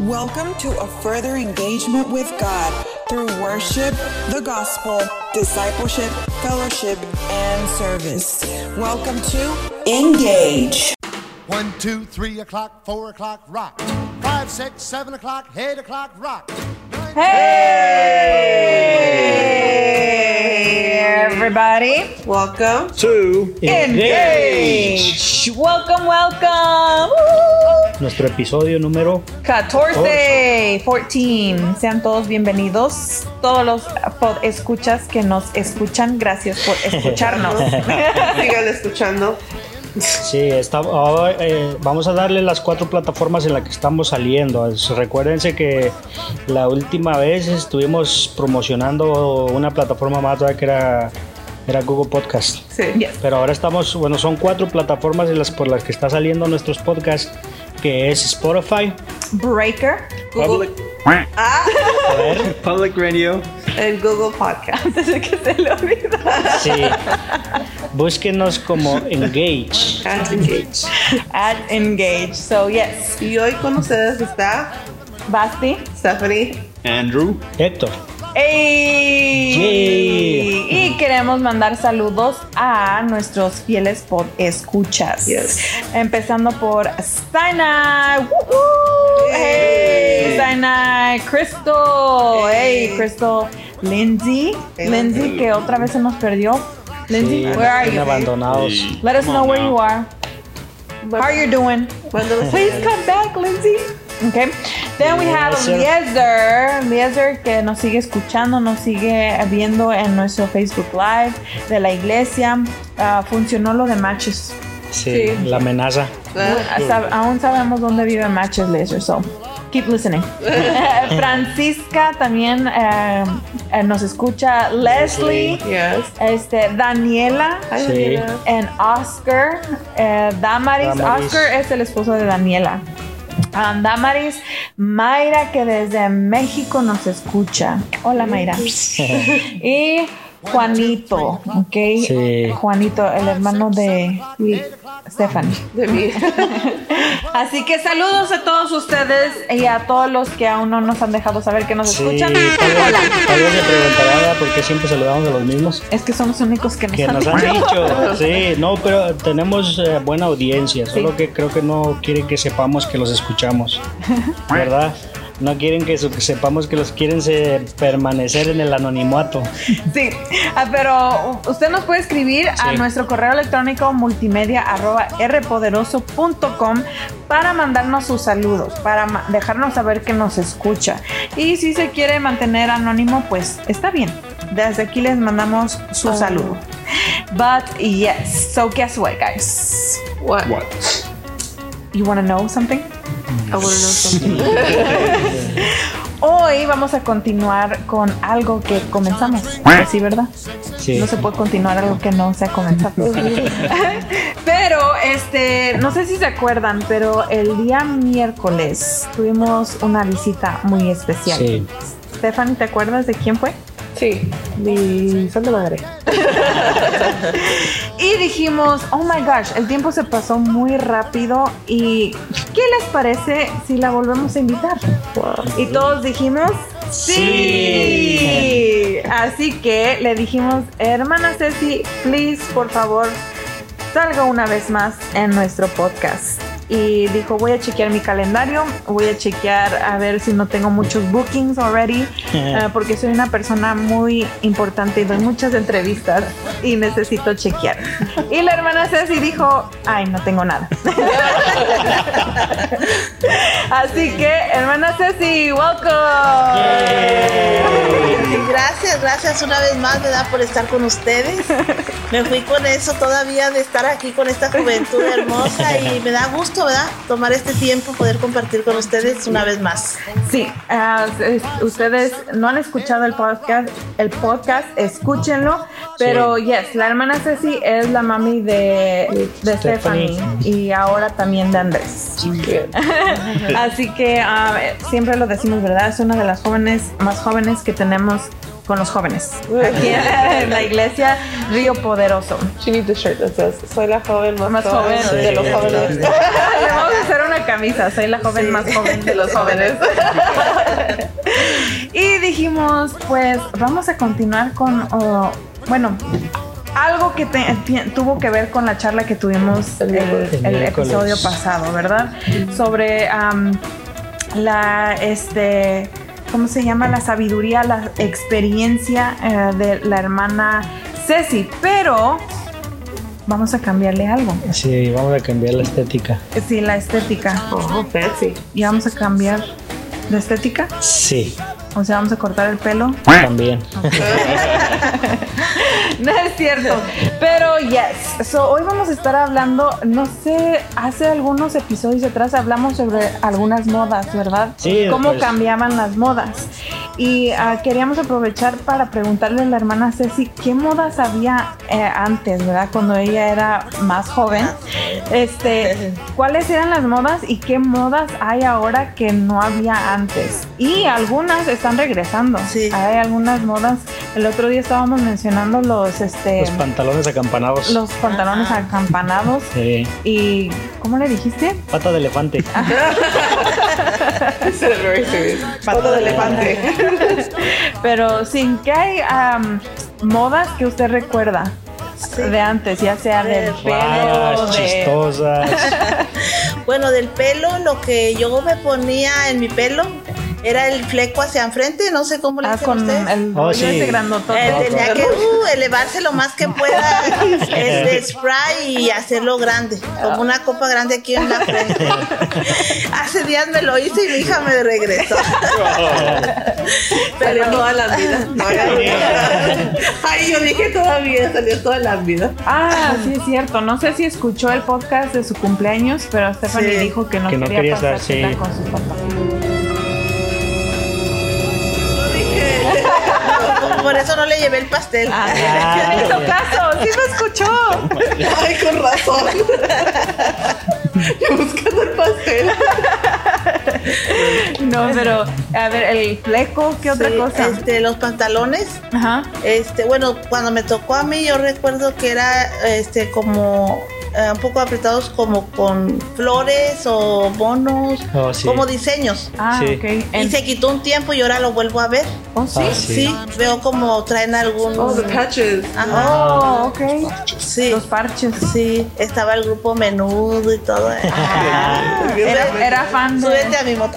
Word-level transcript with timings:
Welcome 0.00 0.54
to 0.54 0.70
a 0.80 0.86
further 0.86 1.36
engagement 1.36 2.08
with 2.08 2.26
God 2.40 2.86
through 3.10 3.26
worship, 3.42 3.94
the 4.30 4.40
gospel, 4.42 5.02
discipleship, 5.34 6.10
fellowship, 6.42 6.98
and 7.30 7.68
service. 7.68 8.42
Welcome 8.78 9.20
to 9.20 9.70
Engage. 9.86 10.94
One, 11.46 11.74
two, 11.78 12.06
three 12.06 12.40
o'clock, 12.40 12.86
four 12.86 13.10
o'clock, 13.10 13.42
rock. 13.48 13.78
Five, 14.22 14.48
six, 14.50 14.82
seven 14.82 15.12
o'clock, 15.12 15.50
eight 15.56 15.76
o'clock, 15.78 16.12
rock. 16.16 16.50
Nine, 16.90 17.14
Hey, 17.14 17.28
everybody. 21.04 22.16
Welcome 22.26 22.88
to 22.96 23.54
Engage. 23.62 25.50
Welcome, 25.54 26.06
welcome. 26.06 27.10
Woo. 27.10 27.81
Nuestro 28.02 28.26
episodio 28.26 28.78
número 28.78 29.22
14, 29.44 30.82
14. 30.84 31.56
Sean 31.80 32.02
todos 32.02 32.28
bienvenidos. 32.28 33.26
Todos 33.40 33.64
los 33.64 33.82
pod 34.20 34.36
escuchas 34.42 35.04
que 35.08 35.22
nos 35.22 35.44
escuchan, 35.54 36.18
gracias 36.18 36.58
por 36.66 36.74
escucharnos. 36.92 37.54
Sigan 38.40 38.68
escuchando. 38.68 39.38
Sí, 39.98 40.38
está, 40.40 40.78
ahora, 40.78 41.36
eh, 41.38 41.76
vamos 41.82 42.08
a 42.08 42.12
darle 42.14 42.42
las 42.42 42.60
cuatro 42.60 42.88
plataformas 42.90 43.46
en 43.46 43.52
las 43.52 43.62
que 43.62 43.70
estamos 43.70 44.08
saliendo. 44.08 44.66
Es- 44.66 44.88
recuérdense 44.90 45.54
que 45.54 45.92
la 46.46 46.66
última 46.68 47.18
vez 47.18 47.46
estuvimos 47.46 48.32
promocionando 48.36 49.46
una 49.46 49.70
plataforma 49.70 50.20
más 50.20 50.38
que 50.56 50.64
era, 50.64 51.10
era 51.68 51.82
Google 51.82 52.10
Podcast. 52.10 52.60
Sí. 52.70 52.84
Yes. 52.98 53.10
Pero 53.20 53.36
ahora 53.36 53.52
estamos, 53.52 53.94
bueno, 53.94 54.16
son 54.18 54.36
cuatro 54.36 54.66
plataformas 54.66 55.28
en 55.28 55.38
las, 55.38 55.50
por 55.50 55.68
las 55.68 55.84
que 55.84 55.92
está 55.92 56.08
saliendo 56.08 56.48
nuestros 56.48 56.78
podcasts, 56.78 57.30
que 57.82 58.10
es 58.10 58.24
Spotify, 58.24 58.92
Breaker. 59.32 60.08
Google, 60.34 60.70
Ah, 61.36 61.64
a 62.10 62.14
ver, 62.14 62.54
Public 62.62 62.96
Radio. 62.96 63.42
en 63.76 64.00
Google 64.00 64.36
Podcast. 64.38 64.84
de 64.94 65.20
que 65.20 65.36
se 65.36 65.54
le 65.54 65.72
olvide. 65.72 66.10
sí, 66.60 66.70
búsquenos 67.92 68.58
como 68.60 68.98
Engage. 69.10 70.06
At 70.06 70.30
Engage. 70.32 70.86
At 71.32 71.56
Engage. 71.70 72.34
So, 72.34 72.68
yes. 72.70 73.20
Y 73.20 73.36
hoy 73.38 73.52
con 73.54 73.78
ustedes 73.78 74.20
está 74.20 74.72
Basti. 75.28 75.76
Stephanie. 75.96 76.58
Andrew. 76.84 77.34
Héctor. 77.58 77.90
¡Ey! 78.34 79.54
Yay. 79.56 80.66
Y 80.70 80.96
queremos 80.96 81.40
mandar 81.40 81.76
saludos 81.76 82.36
a 82.56 83.02
nuestros 83.02 83.54
fieles 83.66 84.02
pod 84.08 84.26
escuchas. 84.38 85.26
Yes. 85.26 85.58
Empezando 85.94 86.50
por 86.52 86.88
Sinai. 87.32 88.20
¡Woohoo! 88.20 89.32
¡Hey! 89.32 90.36
Sinai. 90.38 91.20
Crystal. 91.20 92.48
Hey. 92.50 92.88
¡Hey! 92.90 92.94
Crystal. 92.96 93.48
Lindsay. 93.82 94.56
Hey, 94.78 94.88
Lindsay, 94.88 95.36
que 95.36 95.52
otra 95.52 95.78
vez 95.78 95.90
se 95.90 95.98
nos 95.98 96.14
perdió. 96.14 96.58
Lindsay, 97.08 97.44
Sí, 97.44 97.56
where 97.58 97.68
are 97.68 97.90
you? 97.90 98.00
abandonados. 98.00 98.72
Let 99.02 99.16
us 99.16 99.26
Come 99.26 99.34
know 99.34 99.44
where 99.44 99.60
now. 99.62 99.70
you 99.70 99.78
are. 99.78 100.06
How 101.10 101.20
are 101.20 101.34
you 101.34 101.50
doing? 101.50 101.86
Please 102.50 102.72
come 102.84 103.04
back, 103.06 103.36
Lindsay. 103.36 103.76
Okay. 104.28 104.50
Then 104.98 105.18
we 105.18 105.26
have 105.26 105.54
Eliezer. 105.66 106.80
Eliezer 106.82 107.42
que 107.42 107.62
nos 107.62 107.78
sigue 107.80 107.98
escuchando, 107.98 108.60
nos 108.60 108.78
sigue 108.78 109.36
viendo 109.50 109.92
en 109.92 110.14
nuestro 110.14 110.46
Facebook 110.46 110.86
Live 110.92 111.32
de 111.68 111.80
la 111.80 111.90
iglesia. 111.92 112.58
Ah, 112.98 113.22
funcionó 113.28 113.74
lo 113.74 113.86
de 113.86 113.96
Matches. 113.96 114.52
Sí, 114.90 115.28
Sí. 115.28 115.44
la 115.46 115.56
amenaza. 115.56 116.06
Ah, 116.36 116.78
Sab- 116.86 117.08
aún 117.10 117.40
sabemos 117.40 117.80
dónde 117.80 118.04
vive 118.04 118.28
Matches 118.28 118.68
Eliezer, 118.68 119.00
so 119.02 119.22
keep 119.70 119.88
listening. 119.88 120.22
Francisca 121.16 122.12
también 122.18 122.68
eh, 122.68 123.24
eh, 123.72 123.82
nos 123.82 124.02
escucha. 124.02 124.70
Leslie. 124.70 125.58
Yes. 125.58 126.04
Este, 126.20 126.68
Daniela. 126.76 127.58
Sí. 127.86 128.16
En 128.46 128.68
Oscar, 128.78 129.60
eh, 129.96 130.30
Damaris. 130.40 130.88
Damaris. 130.96 131.26
Oscar 131.26 131.54
es 131.54 131.70
el 131.70 131.80
esposo 131.80 132.12
de 132.12 132.24
Daniela. 132.24 132.80
Um, 133.54 133.82
Damaris, 133.82 134.40
Mayra 134.76 135.50
que 135.52 135.64
desde 135.64 136.08
México 136.08 136.82
nos 136.82 137.06
escucha. 137.06 137.78
Hola 138.02 138.26
Mayra. 138.26 138.56
y 139.62 140.06
Juanito, 140.42 141.40
¿ok? 141.46 141.72
Sí. 142.06 142.50
Juanito, 142.54 143.06
el 143.12 143.28
hermano 143.28 143.70
de 143.70 144.20
Stephanie. 145.10 145.56
De 145.74 145.86
mí. 145.88 146.10
Así 147.32 147.64
que 147.64 147.78
saludos 147.78 148.30
a 148.32 148.42
todos 148.44 148.72
ustedes 148.72 149.32
y 149.50 149.66
a 149.66 149.86
todos 149.86 150.10
los 150.10 150.28
que 150.30 150.46
aún 150.48 150.70
no 150.70 150.80
nos 150.80 151.00
han 151.02 151.12
dejado 151.12 151.40
saber 151.42 151.66
que 151.66 151.74
nos 151.74 151.90
Sí, 151.90 152.02
escuchan. 152.04 152.32
por 154.38 154.54
qué 154.54 154.62
siempre 154.62 154.88
saludamos 154.88 155.28
a 155.28 155.30
los 155.32 155.42
mismos. 155.42 155.82
Es 155.90 156.02
que 156.02 156.12
son 156.12 156.28
los 156.28 156.40
únicos 156.40 156.76
que 156.76 156.88
nos 156.88 156.96
Que 156.96 157.04
han 157.04 157.14
nos 157.14 157.26
han 157.26 157.40
dicho, 157.40 158.16
sí, 158.18 158.54
no, 158.58 158.74
pero 158.76 159.14
tenemos 159.14 159.78
eh, 159.78 159.98
buena 160.04 160.26
audiencia, 160.26 160.86
solo 160.86 161.10
Sí. 161.10 161.16
que 161.16 161.30
creo 161.32 161.48
que 161.50 161.62
no 161.62 161.98
quieren 162.02 162.26
que 162.26 162.36
sepamos 162.36 162.86
que 162.86 162.98
los 162.98 163.10
escuchamos, 163.10 163.80
¿verdad? 164.50 164.94
No 165.42 165.58
quieren 165.58 165.84
que, 165.84 165.98
sepamos 165.98 166.68
que 166.68 166.76
los 166.76 166.92
quieren 166.92 167.20
se- 167.20 167.60
permanecer 167.78 168.48
en 168.48 168.60
el 168.60 168.72
anonimato. 168.72 169.42
Sí, 169.92 170.10
ah, 170.56 170.66
pero 170.70 171.40
usted 171.50 171.68
nos 171.68 171.84
puede 171.84 172.00
escribir 172.00 172.48
a 172.48 172.72
nuestro 172.72 173.06
correo 173.06 173.32
electrónico 173.32 173.92
multimedia 173.92 174.62
arroba 174.62 175.08
rpoderoso.com 175.18 176.82
para 177.28 177.52
mandarnos 177.52 178.06
sus 178.06 178.22
saludos, 178.22 178.78
para 178.80 179.24
dejarnos 179.28 179.74
saber 179.74 180.02
que 180.02 180.12
nos 180.12 180.38
escucha. 180.38 181.00
Y 181.36 181.56
si 181.56 181.74
se 181.74 181.90
quiere 181.90 182.20
mantener 182.20 182.70
anónimo, 182.70 183.24
pues 183.28 183.58
está 183.68 183.90
bien. 183.90 184.10
Desde 184.52 184.84
aquí 184.84 185.00
les 185.00 185.18
mandamos 185.18 185.78
su 185.92 186.14
saludo. 186.16 186.56
But 187.32 187.64
yes, 187.78 188.52
so 188.54 188.68
guess 188.70 188.96
what, 188.96 189.18
guys? 189.18 189.98
What? 190.20 190.46
What? 190.48 190.64
You 191.92 192.04
want 192.04 192.20
to 192.20 192.26
know 192.26 192.48
something? 192.48 192.80
I 193.50 193.56
want 193.56 193.64
to 193.64 193.80
know 193.80 193.92
something. 193.92 194.36
Hoy 196.24 196.66
vamos 196.66 196.94
a 196.94 197.00
continuar 197.00 197.84
con 197.86 198.08
algo 198.22 198.60
que 198.60 198.78
comenzamos. 198.90 199.42
Sí, 199.90 199.98
¿verdad? 199.98 200.28
Sí. 200.78 201.00
No 201.00 201.08
se 201.08 201.16
puede 201.16 201.36
continuar 201.36 201.78
algo 201.78 201.98
que 201.98 202.12
no 202.12 202.32
se 202.32 202.44
ha 202.44 202.48
comenzado. 202.52 202.94
pero, 204.44 204.78
este, 205.04 205.78
no 205.80 205.90
sé 205.90 206.06
si 206.06 206.18
se 206.18 206.26
acuerdan, 206.26 206.78
pero 206.86 207.28
el 207.28 207.64
día 207.64 207.82
miércoles 207.82 209.08
tuvimos 209.16 209.78
una 209.82 210.04
visita 210.04 210.60
muy 210.62 210.92
especial. 210.92 211.40
Sí. 211.40 211.66
Stephanie, 212.18 212.54
¿te 212.54 212.64
acuerdas 212.64 213.08
de 213.08 213.14
quién 213.14 213.34
fue? 213.36 213.52
Sí. 213.96 214.30
Mi 214.58 215.28
santa 215.28 215.50
madre. 215.50 215.78
Y 218.12 218.18
dijimos, 218.18 218.82
oh 218.90 219.04
my 219.04 219.22
gosh, 219.22 219.52
el 219.56 219.66
tiempo 219.66 219.90
se 219.90 220.04
pasó 220.04 220.38
muy 220.38 220.76
rápido 220.76 221.44
y 221.66 222.10
¿qué 222.54 222.60
les 222.78 222.88
parece 222.90 223.50
si 223.66 223.78
la 223.78 223.90
volvemos 223.90 224.36
a 224.36 224.40
invitar? 224.40 224.78
Y 225.56 225.66
todos 225.66 226.02
dijimos, 226.02 226.50
sí. 226.90 228.18
Así 229.10 229.52
que 229.60 229.98
le 230.00 230.14
dijimos, 230.14 230.64
hermana 230.78 231.34
Ceci, 231.38 231.82
please, 232.02 232.42
por 232.52 232.68
favor, 232.68 233.08
salga 233.94 234.24
una 234.24 234.46
vez 234.46 234.68
más 234.68 234.94
en 235.14 235.30
nuestro 235.30 235.68
podcast. 235.68 236.51
Y 236.68 237.08
dijo, 237.08 237.36
voy 237.36 237.52
a 237.52 237.60
chequear 237.60 237.90
mi 237.90 238.00
calendario, 238.00 238.64
voy 238.86 239.08
a 239.08 239.16
chequear 239.16 239.74
a 239.74 239.98
ver 239.98 240.20
si 240.20 240.32
no 240.32 240.46
tengo 240.46 240.70
muchos 240.70 241.10
bookings 241.10 241.58
already, 241.58 242.06
eh, 242.32 242.68
porque 242.72 242.96
soy 242.96 243.12
una 243.12 243.26
persona 243.26 243.74
muy 243.74 244.26
importante 244.42 245.02
y 245.02 245.04
doy 245.04 245.18
muchas 245.18 245.54
entrevistas 245.54 246.24
y 246.62 246.76
necesito 246.76 247.34
chequear. 247.34 247.76
Y 248.30 248.42
la 248.42 248.52
hermana 248.52 248.86
Ceci 248.88 249.20
dijo, 249.20 249.70
ay, 249.86 250.06
no 250.06 250.22
tengo 250.22 250.44
nada. 250.44 250.68
Así 253.70 254.10
que, 254.12 254.32
hermana 254.52 254.96
Ceci, 254.96 255.52
welcome. 255.52 255.92
Gracias, 258.48 259.00
gracias 259.00 259.42
una 259.42 259.60
vez 259.60 259.76
más, 259.76 260.02
¿verdad? 260.02 260.26
Por 260.30 260.40
estar 260.40 260.66
con 260.66 260.84
ustedes. 260.84 261.46
Me 262.10 262.24
fui 262.24 262.42
con 262.42 262.66
eso 262.66 262.92
todavía 262.94 263.50
de 263.50 263.60
estar 263.60 263.86
aquí 263.86 264.12
con 264.12 264.28
esta 264.28 264.50
juventud 264.50 265.02
hermosa 265.02 265.78
y 265.78 266.00
me 266.00 266.10
da 266.10 266.26
gusto, 266.26 266.61
¿verdad? 266.64 266.86
Tomar 267.08 267.32
este 267.32 267.52
tiempo, 267.54 267.92
poder 267.92 268.18
compartir 268.18 268.64
con 268.64 268.76
ustedes 268.76 269.26
una 269.26 269.44
vez 269.44 269.60
más. 269.60 269.96
Sí, 270.30 270.46
es- 271.20 271.42
ustedes 271.62 272.12
no 272.34 272.48
han 272.48 272.58
escuchado 272.58 273.04
el 273.04 273.14
podcast, 273.14 273.68
el 273.98 274.10
podcast, 274.10 274.66
escúchenlo. 274.76 275.64
Pero 275.98 276.38
yes, 276.38 276.74
la 276.74 276.86
hermana 276.88 277.14
Ceci 277.20 277.60
es 277.62 277.88
la 277.90 278.02
mami 278.02 278.40
de, 278.40 279.28
de 279.42 279.56
Stephanie. 279.56 280.14
Stephanie. 280.14 280.48
y 280.48 280.72
ahora 280.72 281.10
también 281.10 281.52
de 281.52 281.58
Andrés. 281.58 282.26
Así 283.56 283.92
que 283.94 284.20
ah, 284.20 284.56
siempre 284.90 285.16
lo 285.16 285.26
decimos, 285.26 285.62
¿verdad? 285.62 285.88
Es 285.88 286.00
una 286.00 286.16
de 286.16 286.24
las 286.24 286.42
jóvenes 286.42 286.82
más 286.98 287.18
jóvenes 287.18 287.60
que 287.60 287.72
tenemos 287.72 288.22
con 288.66 288.78
los 288.78 288.90
jóvenes. 288.90 289.32
Aquí 289.64 289.88
en 289.88 290.50
la 290.50 290.62
iglesia 290.62 291.16
Río 291.50 291.74
Poderoso. 291.74 292.38
She 292.60 292.70
needs 292.70 292.88
a 292.90 292.94
shirt 292.94 293.18
that 293.18 293.32
says, 293.34 293.54
soy 293.74 293.86
la 293.88 294.00
joven 294.00 294.36
más, 294.38 294.50
Más 294.50 294.64
joven 294.64 295.00
de 295.12 295.32
los 295.32 295.46
jóvenes. 295.48 295.96
Le 295.96 296.68
vamos 296.68 296.94
a 296.94 297.02
hacer 297.02 297.20
una 297.26 297.44
camisa, 297.44 297.90
soy 297.90 298.06
la 298.06 298.18
joven 298.20 298.50
más 298.50 298.72
joven 298.72 299.04
de 299.04 299.14
los 299.14 299.32
jóvenes. 299.34 299.72
y 301.92 302.18
dijimos, 302.18 302.94
pues 303.08 303.38
vamos 303.58 303.88
a 303.88 303.96
continuar 303.96 304.52
con, 304.54 304.86
oh, 304.92 305.30
bueno, 305.68 305.96
algo 306.74 307.14
que 307.14 307.26
te- 307.26 307.54
tuvo 307.94 308.18
que 308.18 308.30
ver 308.30 308.50
con 308.50 308.64
la 308.64 308.78
charla 308.78 309.04
que 309.04 309.14
tuvimos 309.14 309.80
el, 309.80 309.96
el 309.96 310.62
episodio 310.62 311.16
pasado, 311.22 311.72
¿verdad? 311.72 312.12
Sobre 312.56 313.08
am, 313.08 313.52
la, 314.36 314.94
este, 315.00 315.90
¿cómo 316.32 316.48
se 316.48 316.64
llama? 316.64 316.88
La 316.88 317.00
sabiduría, 317.00 317.62
la 317.62 317.92
experiencia 317.98 319.16
eh, 319.22 319.56
de 319.56 319.80
la 319.84 319.98
hermana 319.98 320.62
Ceci, 321.06 321.48
pero 321.60 322.16
vamos 323.26 323.52
a 323.54 323.60
cambiarle 323.60 324.08
algo. 324.08 324.34
Sí, 324.50 324.90
vamos 324.90 325.14
a 325.14 325.20
cambiar 325.20 325.54
la 325.54 325.62
estética. 325.62 326.18
Sí, 326.48 326.60
la 326.60 326.76
estética. 326.76 327.40
Oh, 327.52 327.84
fancy. 327.84 328.32
¿Y 328.54 328.62
vamos 328.62 328.86
a 328.86 328.90
cambiar 328.90 329.44
la 330.10 330.18
estética? 330.18 330.66
Sí, 330.80 331.36
O 331.74 331.84
sea, 331.84 331.96
vamos 331.96 332.12
a 332.12 332.16
cortar 332.16 332.50
el 332.50 332.58
pelo. 332.58 332.94
también. 333.04 333.60
No 336.02 336.10
es 336.10 336.36
cierto. 336.36 336.74
Pero 337.20 337.58
yes. 337.58 338.26
So, 338.26 338.50
hoy 338.50 338.62
vamos 338.64 338.88
a 338.88 338.92
estar 338.92 339.14
hablando, 339.14 339.70
no 339.84 340.06
sé, 340.06 340.60
hace 340.74 341.06
algunos 341.06 341.54
episodios 341.54 342.02
atrás 342.02 342.34
hablamos 342.34 342.76
sobre 342.76 343.08
algunas 343.22 343.66
modas, 343.66 344.12
¿verdad? 344.12 344.48
Sí, 344.56 344.86
Cómo 344.90 345.10
pues. 345.10 345.20
cambiaban 345.20 345.76
las 345.76 345.96
modas. 345.96 346.48
Y 346.96 347.30
ah, 347.30 347.60
queríamos 347.62 347.98
aprovechar 347.98 348.56
para 348.56 348.90
preguntarle 348.90 349.42
a 349.42 349.44
la 349.46 349.56
hermana 349.56 349.92
Ceci 349.92 350.26
qué 350.26 350.54
modas 350.54 350.98
había 350.98 351.54
eh, 351.70 351.82
antes, 351.82 352.44
¿verdad? 352.44 352.68
Cuando 352.72 352.96
ella 352.96 353.28
era 353.28 353.66
más 353.82 354.08
joven. 354.08 354.46
Este, 355.10 355.94
¿cuáles 356.16 356.50
eran 356.50 356.70
las 356.70 356.82
modas 356.82 357.20
y 357.26 357.38
qué 357.38 357.58
modas 357.58 358.10
hay 358.20 358.42
ahora 358.42 358.94
que 358.94 359.12
no 359.12 359.40
había 359.40 359.94
antes? 359.94 360.46
Y 360.58 360.84
algunas 360.84 361.48
están 361.62 361.78
regresando. 361.78 362.40
Sí. 362.50 362.70
Hay 362.72 362.96
algunas 362.98 363.40
modas. 363.42 363.78
El 364.16 364.26
otro 364.26 364.48
día 364.48 364.60
estábamos 364.60 365.00
mencionando 365.00 365.62
los 365.62 366.00
este 366.00 366.40
Los 366.40 366.50
pantalones 366.50 367.06
acampanados. 367.06 367.70
los 367.70 367.88
pantalones 367.92 368.50
acampanados 368.50 369.44
Sí, 369.54 369.86
y 370.02 370.50
¿cómo 370.80 370.98
le 370.98 371.08
dijiste? 371.08 371.54
pata 371.70 371.92
de 371.92 371.98
elefante. 371.98 372.42
Pata 375.64 375.90
de 375.92 375.98
elefante. 375.98 376.58
Pero 377.82 378.26
sí, 378.26 378.58
¿qué 378.64 378.72
hay 378.72 379.00
am, 379.08 379.60
modas 380.02 380.48
que 380.58 380.66
usted 380.66 380.88
recuerda 380.90 381.52
de 382.16 382.40
antes, 382.40 382.80
ya 382.80 382.96
sea 382.96 383.22
del 383.22 383.54
pelo, 383.54 383.76
Raras, 383.78 384.56
de 384.56 384.66
chistosas. 384.66 385.50
Bueno, 386.66 386.90
del 386.92 387.08
pelo, 387.08 387.58
lo 387.58 387.80
que 387.80 388.14
yo 388.14 388.40
me 388.42 388.56
ponía 388.56 389.10
en 389.30 389.40
mi 389.40 389.48
pelo 389.48 389.82
era 390.44 390.68
el 390.68 390.84
fleco 390.84 391.22
hacia 391.22 391.44
enfrente, 391.44 391.90
no 391.92 392.04
sé 392.04 392.20
cómo 392.20 392.40
le 392.40 392.48
ah, 392.48 392.58
con 392.58 392.80
ustedes. 392.80 393.08
el 393.10 393.32
Oh, 393.36 393.52
sí. 393.52 393.64
ese 393.64 393.86
grandotote. 393.86 394.38
Eh, 394.48 394.54
tenía 394.68 394.92
que 394.94 395.02
uh, 395.02 395.46
elevarse 395.54 396.00
lo 396.00 396.12
más 396.12 396.32
que 396.34 396.48
pueda 396.48 397.02
este 397.32 398.02
spray 398.02 398.76
y 398.78 398.90
hacerlo 398.90 399.38
grande, 399.38 399.78
como 400.02 400.20
una 400.22 400.40
copa 400.44 400.68
grande 400.68 400.96
aquí 400.96 401.14
en 401.14 401.28
la 401.28 401.40
frente. 401.40 401.88
Hace 403.02 403.24
días 403.24 403.48
me 403.48 403.62
lo 403.62 403.78
hice 403.78 404.04
y 404.04 404.08
mi 404.12 404.18
hija 404.18 404.40
me 404.40 404.62
regresó. 404.62 405.16
Salió 407.18 407.46
toda 407.50 407.72
la 407.72 407.96
vida. 407.96 408.26
Ay, 410.08 410.32
yo 410.32 410.40
dije 410.40 410.70
todavía, 410.70 411.32
salió 411.32 411.62
toda 411.62 411.78
la 411.78 411.96
vida. 411.96 412.32
Ah, 412.46 412.94
sí 413.04 413.14
es 413.16 413.24
cierto. 413.24 413.60
No 413.60 413.78
sé 413.80 413.94
si 413.94 414.04
escuchó 414.04 414.50
el 414.52 414.62
podcast 414.62 415.14
de 415.14 415.24
su 415.24 415.34
cumpleaños, 415.34 416.08
pero 416.10 416.32
Stephanie 416.34 416.72
Sí. 416.72 416.78
dijo 416.78 417.08
que 417.08 417.20
no 417.20 417.28
Que 417.28 417.36
no 417.38 417.46
quería, 417.46 417.74
quería 417.74 417.74
estar, 417.74 418.00
sí. 418.00 418.22
con 418.38 418.48
sus 418.56 418.66
papás. 418.70 418.98
Eso 424.02 424.16
no 424.16 424.26
le 424.26 424.38
llevé 424.38 424.58
el 424.58 424.66
pastel. 424.66 425.08
Ah, 425.12 425.26
Ah, 425.34 425.94
hizo 426.04 426.20
caso, 426.26 426.78
sí 426.82 426.88
me 426.96 427.14
escuchó. 427.14 427.50
Ay, 428.42 428.56
con 428.62 428.82
razón. 428.82 429.26
Yo 431.20 431.36
buscando 431.36 431.82
el 431.82 431.90
pastel. 431.90 432.50
No, 434.60 434.90
pero 434.94 435.24
a 435.54 435.68
ver, 435.68 435.96
el 435.96 436.18
fleco, 436.18 436.76
¿qué 436.82 436.90
otra 436.90 437.08
Sí, 437.08 437.16
cosa? 437.16 437.48
Este, 437.48 437.80
los 437.80 437.96
pantalones. 437.96 438.66
Ajá. 438.92 439.22
Este, 439.44 439.84
bueno, 439.84 440.16
cuando 440.28 440.50
me 440.50 440.62
tocó 440.62 440.94
a 440.94 441.02
mí, 441.02 441.24
yo 441.24 441.38
recuerdo 441.38 441.94
que 441.96 442.10
era 442.12 442.44
este 442.66 443.10
como 443.10 443.84
eh, 444.14 444.30
un 444.32 444.38
poco 444.38 444.60
apretados 444.60 445.10
como 445.10 445.46
con 445.50 445.98
flores 446.16 446.86
o 446.86 447.30
bonos, 447.36 448.00
Oh, 448.14 448.32
sí. 448.34 448.46
como 448.46 448.66
diseños. 448.66 449.30
Ah, 449.38 449.60
Sí. 449.64 449.74
ok. 449.76 450.14
Y 450.16 450.28
se 450.30 450.44
quitó 450.44 450.68
un 450.68 450.82
tiempo 450.82 451.12
y 451.12 451.22
ahora 451.22 451.40
lo 451.40 451.52
vuelvo 451.52 451.80
a 451.80 451.88
ver. 451.88 452.04
Oh, 452.34 452.46
sí. 452.46 452.60
Ah, 452.62 452.74
Sí, 452.74 452.94
sí. 452.94 453.16
veo 453.38 453.60
como 453.60 454.02
traen 454.04 454.34
algún. 454.34 454.78
Oh, 454.78 454.92
the 454.92 455.02
patches. 455.02 455.64
Ajá. 455.76 456.08
Oh, 456.10 456.66
ok. 456.68 456.80
Sí, 457.38 457.70
Los 457.70 457.84
parches. 457.84 458.34
sí, 458.52 458.86
estaba 458.98 459.34
el 459.34 459.44
grupo 459.44 459.74
menudo 459.74 460.52
y 460.52 460.58
todo. 460.58 460.90
Ah, 461.14 462.12
era, 462.16 462.66
era 462.66 462.84
fan 462.84 463.20
de. 463.20 463.26
Súbete 463.26 463.56
a 463.56 463.62
mi 463.62 463.76
moto. 463.76 463.96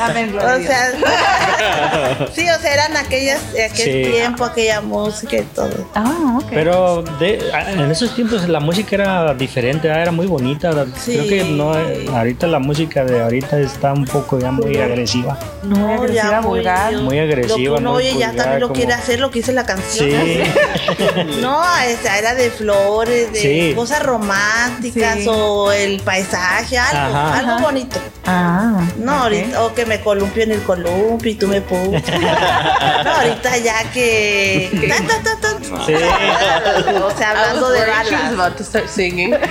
Amén, 0.00 0.32
gloria 0.32 0.52
a 0.52 0.56
O 0.56 0.62
sea, 0.62 2.28
sí, 2.34 2.48
o 2.48 2.58
sea, 2.60 2.72
eran 2.74 2.96
aquellas, 2.96 3.40
aquel 3.52 4.04
Sí. 4.04 4.10
tiempo, 4.12 4.44
aquella 4.44 4.80
música 4.80 5.36
y 5.36 5.42
todo. 5.42 5.70
Ah, 5.94 6.38
ok. 6.38 6.46
Pero 6.50 7.02
de- 7.18 7.40
en 7.68 7.90
esos 7.90 8.14
tiempos 8.14 8.48
la 8.48 8.60
música 8.66 8.94
era 8.96 9.34
diferente, 9.34 9.90
ah, 9.90 10.00
era 10.02 10.10
muy 10.12 10.26
bonita. 10.26 10.84
Sí. 10.98 11.12
Creo 11.16 11.28
que 11.28 11.44
no, 11.44 11.72
ahorita 12.16 12.46
la 12.46 12.58
música 12.58 13.04
de 13.04 13.22
ahorita 13.22 13.58
está 13.60 13.92
un 13.92 14.04
poco 14.04 14.38
ya 14.38 14.50
muy 14.50 14.76
agresiva. 14.76 15.38
muy 15.62 15.92
agresiva, 15.94 16.40
muy- 16.40 16.58
vulgar. 16.58 16.92
Muy 16.94 17.18
agresiva, 17.18 17.56
Lo 17.58 17.76
que 17.76 17.80
uno 17.80 17.92
oye 17.92 18.10
ya 18.18 18.28
vulgar, 18.28 18.36
también 18.36 18.60
lo 18.60 18.68
como- 18.68 18.76
quiere 18.78 18.92
hacer, 18.92 19.20
lo 19.20 19.30
que 19.30 19.38
dice 19.38 19.52
la 19.52 19.64
canción. 19.64 20.10
Sí, 20.10 20.40
No, 21.40 21.60
esa 21.86 22.18
era 22.18 22.34
de 22.34 22.50
flores, 22.50 23.32
de 23.32 23.40
Sí. 23.40 23.72
cosas 23.74 24.02
románticas 24.02 25.18
Sí. 25.20 25.26
o 25.28 25.72
el 25.72 26.00
paisaje, 26.00 26.78
algo, 26.78 27.16
Ajá. 27.16 27.38
algo 27.38 27.52
Ajá. 27.52 27.62
bonito. 27.64 27.96
Ah. 28.26 28.80
No, 28.98 29.12
ahorita, 29.12 29.62
o 29.64 29.74
que 29.74 29.86
me 29.86 30.00
columpio 30.00 30.42
en 30.42 30.52
el 30.52 30.62
columpio 30.62 31.30
y 31.30 31.34
tú 31.36 31.46
me 31.46 31.60
puchas. 31.60 32.02
no, 33.04 33.10
ahorita 33.10 33.56
ya 33.58 33.84
que. 33.92 34.68
ta, 34.88 34.96
ta, 35.06 35.22
ta, 35.22 35.40
ta. 35.40 35.86
sí. 35.86 35.94
O 37.02 37.16
sea, 37.16 37.30
hablando 37.30 37.70
de 37.70 37.80
balas. 37.86 38.32
To 38.56 38.64
start 38.64 38.88
singing. 38.88 39.34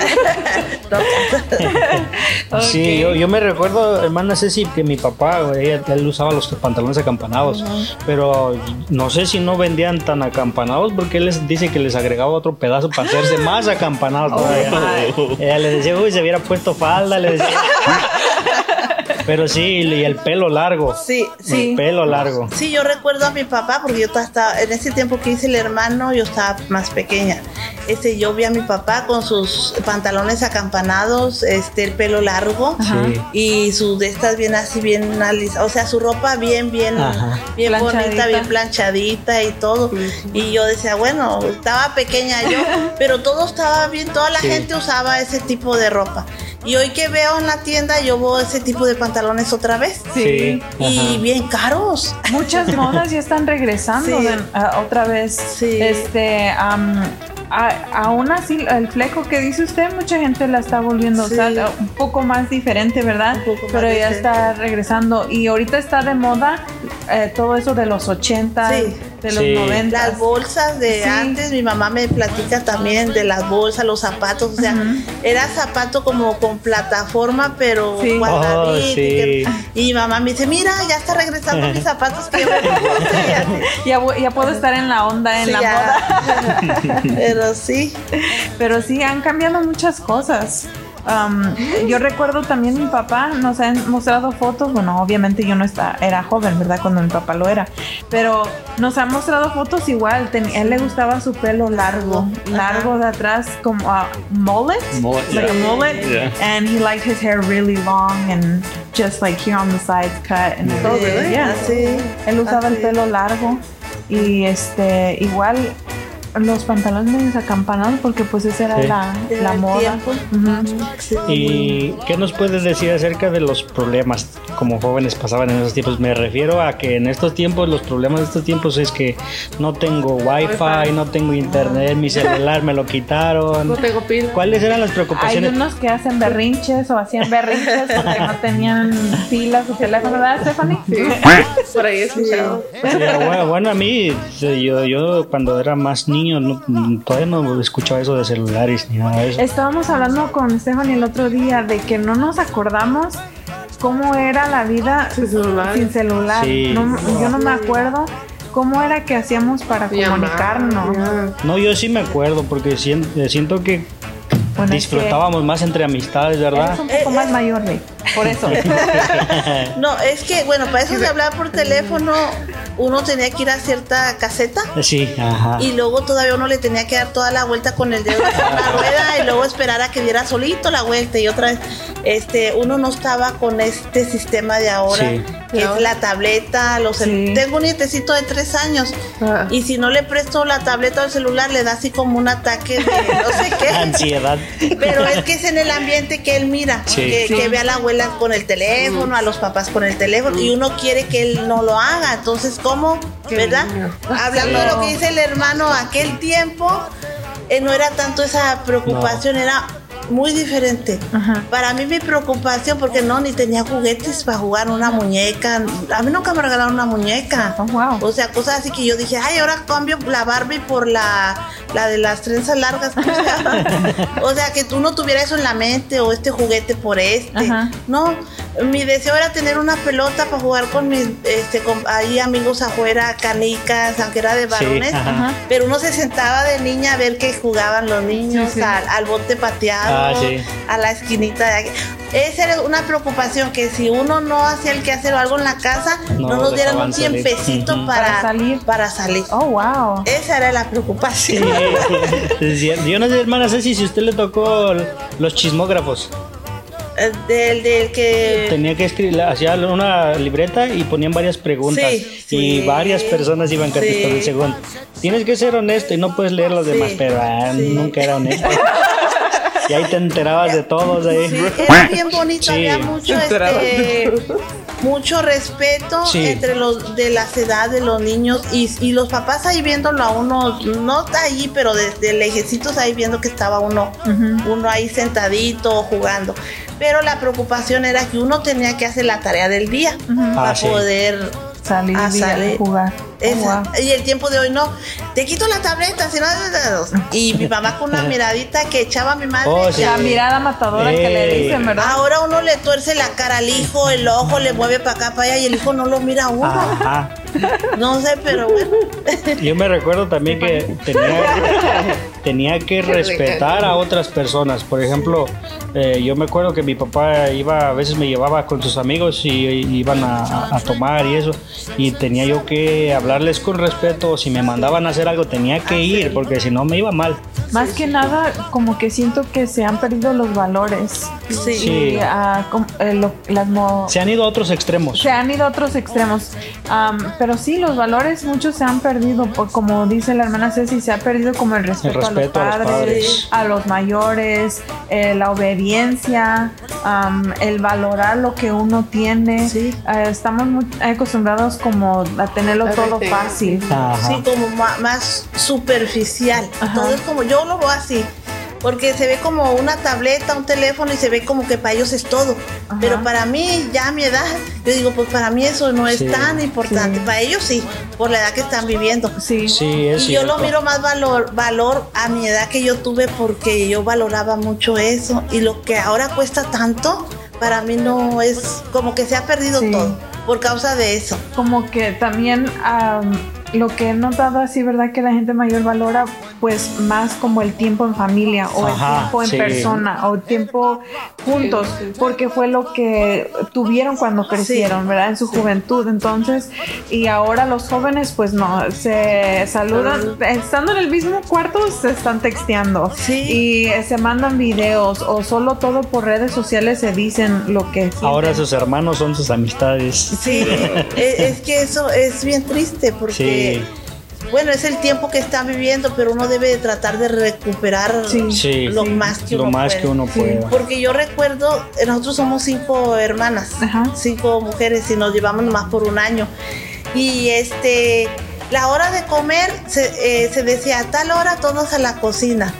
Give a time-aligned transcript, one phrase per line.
[2.61, 6.97] Sí, yo, yo me recuerdo, hermana Ceci, que mi papá, él, él usaba los pantalones
[6.97, 7.63] acampanados,
[8.05, 8.55] pero
[8.89, 12.55] no sé si no vendían tan acampanados porque él les dice que les agregaba otro
[12.55, 14.71] pedazo para hacerse más acampanados todavía.
[15.39, 17.47] Ella les decía, uy, se hubiera puesto falda, le decía.
[19.25, 20.95] pero sí, y el pelo largo.
[20.95, 21.71] Sí, sí.
[21.71, 22.47] El pelo largo.
[22.55, 25.55] Sí, yo recuerdo a mi papá porque yo estaba en ese tiempo que hice el
[25.55, 27.41] hermano, yo estaba más pequeña.
[27.87, 33.21] Este, yo vi a mi papá con sus pantalones acampanados, este, el pelo largo Sí.
[33.33, 37.39] y sus de estas bien así, bien alisadas, o sea, su ropa bien, bien, Ajá.
[37.55, 39.91] bien bonita, bien planchadita y todo.
[40.33, 42.57] Y yo decía, bueno, estaba pequeña yo,
[42.99, 44.47] pero todo estaba bien, toda la Sí.
[44.47, 46.25] gente usaba ese tipo de ropa.
[46.65, 50.01] Y hoy que veo en la tienda, yo veo ese tipo de pantalones otra vez.
[50.13, 50.61] Sí.
[50.79, 51.21] Y ajá.
[51.21, 52.15] bien caros.
[52.31, 54.25] Muchas modas ya están regresando Sí.
[54.25, 54.43] de-
[54.79, 55.35] otra vez.
[55.35, 55.79] Sí.
[55.79, 57.03] Este, am,
[57.51, 61.33] a- aún así, el fleco que dice usted, mucha gente la está volviendo a Sí.
[61.35, 63.37] usar ah, un poco más diferente, ¿verdad?
[63.37, 65.27] Un poco más Pero ya está regresando.
[65.29, 66.65] Y ahorita está de moda
[67.09, 68.95] eh, todo eso de los 80, Sí.
[69.21, 69.53] De los Sí.
[69.55, 69.97] 90.
[70.09, 71.09] Las bolsas de Sí.
[71.09, 74.75] antes, mi mamá me platica también de las bolsas, los zapatos, o sea,
[75.23, 78.17] era zapato como con plataforma, pero Sí.
[78.19, 82.41] guardadito, Oh, y que- Y mamá me dice, mira, ya está regresando mis zapatos que
[82.41, 83.89] yo me puse", y así.
[83.89, 86.81] Ya, voy- ya puedo estar en la onda, en Sí, la moda.
[86.83, 87.01] ya.
[87.15, 87.93] Pero sí,
[88.57, 90.65] Pero sí, han cambiado muchas cosas.
[91.07, 91.55] Um,
[91.87, 96.23] yo recuerdo también mi papá nos ha mostrado fotos, bueno, obviamente yo no estaba, era
[96.23, 96.79] joven, ¿verdad?
[96.81, 97.67] Cuando mi papá lo era,
[98.09, 98.43] pero
[98.79, 103.05] nos ha mostrado fotos igual, ten- a él le gustaba su pelo largo, largo de
[103.05, 105.63] atrás, como a mullet, Mullet, like a yeah.
[105.67, 106.31] mullet, Yeah.
[106.41, 110.57] and he liked his hair really long and just like here on the sides cut.
[110.57, 111.31] And Oh, really?
[111.31, 111.51] Yeah.
[111.51, 111.97] así.
[112.25, 112.81] Él usaba el así.
[112.81, 113.59] pelo largo
[114.09, 115.55] y este igual
[116.39, 118.87] los pantalones acampanados porque pues esa era Sí.
[118.87, 119.79] la, la moda.
[119.79, 120.11] tiempo.
[120.33, 120.85] Ujú.
[120.99, 121.15] Sí.
[121.27, 125.99] ¿Y qué nos puedes decir acerca de los problemas como jóvenes pasaban en esos tiempos?
[125.99, 129.15] Me refiero a que en estos tiempos, los problemas de estos tiempos es que
[129.59, 133.67] no tengo wifi, no tengo internet, mi celular me lo quitaron.
[133.67, 134.29] No tengo pila.
[134.33, 135.53] ¿Cuáles eran las Hay preocupaciones?
[135.53, 138.91] unos que hacen berrinches o hacían berrinches porque no tenían
[139.29, 140.77] pilas su teléfono, ¿verdad, Stephanie?
[141.73, 142.63] Por ahí escuchado.
[142.73, 142.79] Sí,
[143.25, 146.61] bueno, bueno, a mí, yo, yo cuando era más niño no-
[147.03, 149.41] todavía no escuchaba eso de celulares ni nada de eso.
[149.41, 153.15] Estábamos hablando con Stephanie el otro día de que no nos acordamos
[153.79, 155.73] cómo era la vida Sin celular.
[155.75, 156.43] sin celular.
[156.45, 156.71] Sí.
[156.73, 158.05] No- yo no me acuerdo
[158.51, 160.97] cómo era que hacíamos para comunicarnos.
[161.43, 163.85] No, yo sí me acuerdo porque sien- siento que
[164.55, 166.79] Bueno, es que disfrutábamos más entre amistades, Eres ¿verdad?
[166.79, 167.81] un poco más mayor, Rick.
[168.15, 168.47] Por eso.
[169.77, 172.13] No, es que, bueno, para eso de hablar por teléfono,
[172.77, 175.57] uno tenía que ir a cierta caseta Sí, ajá.
[175.61, 178.55] y luego todavía uno le tenía que dar toda la vuelta con el dedo en
[178.55, 181.59] la rueda y luego esperar a que diera solito la vuelta y otra vez.
[182.03, 185.23] Este, uno no estaba con este sistema de ahora, Sí.
[185.51, 187.31] Que es la tableta, los Sí.
[187.35, 189.47] Tengo un nietecito de tres años Ah.
[189.49, 192.27] y si no le presto la tableta o el celular le da así como un
[192.27, 193.67] ataque de no sé qué.
[193.75, 194.37] Ansiedad.
[194.79, 196.95] Pero es que es en el ambiente que él mira, Sí.
[197.01, 197.35] que, Sí.
[197.35, 200.49] que ve a la abuela con el teléfono, a los papás con el teléfono, y
[200.49, 202.13] uno quiere que él no lo haga.
[202.13, 202.99] Entonces, ¿cómo?
[203.29, 203.65] Qué ¿Verdad?
[203.67, 203.95] niño.
[204.09, 206.69] Hablando de lo que dice el hermano, aquel tiempo
[207.49, 209.65] eh, no era tanto esa preocupación, era
[210.09, 210.99] muy diferente.
[211.13, 211.43] Ajá.
[211.49, 215.63] Para mí mi preocupación, porque no, ni tenía juguetes para jugar una muñeca.
[215.95, 217.55] A mí nunca me regalaron una muñeca.
[217.57, 217.97] Oh, wow.
[218.01, 221.35] O sea, cosas así que yo dije, ay, ahora cambio la Barbie por la,
[221.73, 222.93] la de las trenzas largas.
[224.21, 227.37] o sea, que tú no tuvieras eso en la mente o este juguete por este.
[227.37, 227.71] Ajá.
[227.87, 228.15] No,
[228.63, 233.15] mi deseo era tener una pelota para jugar con mis este, con- ahí amigos afuera,
[233.21, 234.93] canicas, aunque era de Sí, varones.
[234.93, 235.33] ajá.
[235.49, 238.61] Pero uno se sentaba de niña a ver que jugaban los niños Sí, sí.
[238.61, 240.43] Al, al bote pateado, Ah, sí.
[240.69, 241.69] a la esquinita de aquí.
[242.13, 245.57] Esa era una preocupación que si uno no hacía el quehacer o algo en la
[245.57, 248.59] casa, No no, nos dieran un tiempecito para, Para salir.
[248.61, 249.25] Para salir.
[249.31, 250.03] Oh, wow.
[250.05, 251.43] Esa era la preocupación.
[252.39, 254.73] Yo no sé, hermana Ceci, si usted le tocó
[255.19, 256.09] los chismógrafos.
[256.97, 258.47] Eh, Del, del que.
[258.49, 261.91] Tenía que escribir, hacía una libreta y ponían varias preguntas.
[261.91, 262.63] Sí, y sí.
[262.65, 264.23] varias personas iban contestando Sí.
[264.23, 264.55] según.
[265.01, 267.69] Tienes que ser honesto y no puedes leer los Sí, demás, pero ah, sí.
[267.73, 268.47] nunca era honesto.
[269.67, 271.27] y ahí te enterabas de todos ahí.
[271.29, 271.37] Sí,
[271.67, 272.51] era bien bonito, Sí.
[272.51, 274.13] había mucho, este,
[274.83, 276.25] mucho respeto Sí.
[276.27, 280.11] entre los de las edades de los niños y, y los papás ahí viéndolo a
[280.11, 283.91] uno, no allí, pero desde lejecitos ahí viendo que estaba uno,
[284.47, 286.35] uno ahí sentadito jugando.
[286.79, 289.97] Pero la preocupación era que uno tenía que hacer la tarea del día
[290.35, 290.67] para Ah, sí.
[290.67, 291.31] poder
[291.63, 292.57] Salir a y a salir.
[292.57, 292.93] jugar.
[293.21, 293.81] Oh, Esa- wow.
[293.83, 294.69] Y el tiempo de hoy no,
[295.13, 296.25] te quito la tableta, si no.
[297.11, 299.49] Y mi mamá con una miradita que echaba a mi madre.
[299.49, 299.81] Oh, sí.
[299.81, 301.85] La mirada matadora que le dicen, ¿verdad?
[301.91, 305.23] Ahora uno le tuerce la cara al hijo, el ojo le mueve para acá, para
[305.33, 306.45] allá y el hijo no lo mira a uno.
[306.51, 307.15] Ajá.
[307.77, 308.71] No sé, pero bueno.
[309.41, 311.21] Yo me recuerdo también que tenía,
[312.23, 314.63] tenía que respetar a otras personas.
[314.63, 315.25] Por ejemplo,
[315.73, 319.21] eh, yo me acuerdo que mi papá iba, a veces me llevaba con sus amigos
[319.25, 321.31] y, y iban a, a tomar y eso.
[321.77, 324.17] Y tenía yo que hablarles con respeto.
[324.17, 327.15] Si me mandaban a hacer algo, tenía que ir porque si no me iba mal.
[327.51, 331.07] Más que nada, como que siento que se han perdido los valores.
[331.29, 331.53] Sí.
[331.53, 331.69] Sí.
[331.69, 334.99] Y, ah, com- eh, lo- las mo- Se han ido a otros extremos.
[334.99, 336.31] se han ido a otros extremos.
[336.69, 339.25] Am, pero sí, los valores muchos se han perdido.
[339.27, 342.57] por- como dice la hermana Ceci, se ha perdido como el respeto, respeto a a
[342.57, 343.27] los los padres, padres.
[343.31, 346.51] a los mayores, eh, la obediencia,
[346.83, 349.47] am, el valorar lo que uno tiene.
[349.49, 349.73] Sí.
[349.93, 353.59] Eh, estamos muy acostumbrados como a tenerlo todo Everything.
[353.59, 353.63] fácil.
[353.71, 354.07] Ajá.
[354.07, 354.47] Sí, como
[354.79, 356.49] más superficial.
[356.61, 356.73] Ajá.
[356.73, 358.03] Todo es como, yo lo veo así.
[358.61, 361.93] porque se ve como una tableta, un teléfono y se ve como que para ellos
[361.93, 362.35] es todo.
[362.67, 362.79] Ajá.
[362.81, 364.25] Pero para mí, ya a mi edad,
[364.65, 366.07] yo digo, pues para mí eso no es Sí.
[366.07, 366.97] tan importante.
[366.97, 367.05] Sí.
[367.05, 367.63] Para ellos sí,
[367.99, 369.11] por la edad que están viviendo.
[369.19, 369.47] Sí.
[369.49, 373.07] Sí, es Y yo lo miro más valor, valor a mi edad que yo tuve
[373.07, 375.21] porque yo valoraba mucho eso.
[375.31, 377.07] Y lo que ahora cuesta tanto,
[377.39, 379.69] para mí no es como que se ha perdido Sí.
[379.69, 379.95] todo
[380.25, 381.17] por causa de eso.
[381.35, 383.11] Como que también am,
[383.53, 384.91] lo que he notado así, ¿verdad?
[384.91, 386.05] Que la gente mayor valora
[386.39, 389.37] pues más como el tiempo en familia o el tiempo en sí.
[389.37, 390.79] persona o el tiempo
[391.25, 395.09] juntos, porque fue lo que tuvieron cuando crecieron, ¿verdad?
[395.09, 395.87] En su juventud.
[395.87, 396.49] Entonces,
[396.89, 402.19] y ahora los jóvenes pues no, se saludan, estando en el mismo cuarto se están
[402.19, 403.13] texteando Sí.
[403.13, 408.33] y se mandan videos o solo todo por redes sociales se dicen lo que Ahora
[408.33, 409.95] sus hermanos son sus amistades.
[409.95, 410.45] Sí,
[410.95, 413.61] es, es que eso es bien triste porque,
[414.31, 418.31] bueno, es el tiempo que están viviendo, pero uno debe de tratar de recuperar Sí.
[418.31, 419.81] Sí, lo más que lo uno más puede.
[419.81, 420.49] que uno pueda.
[420.49, 423.83] Porque yo recuerdo, nosotros somos cinco hermanas, Ajá.
[423.95, 426.27] cinco mujeres y nos llevamos nomás por un año.
[426.95, 428.07] Y este,
[428.51, 432.53] la hora de comer se, eh, se decía a tal hora todos a la cocina.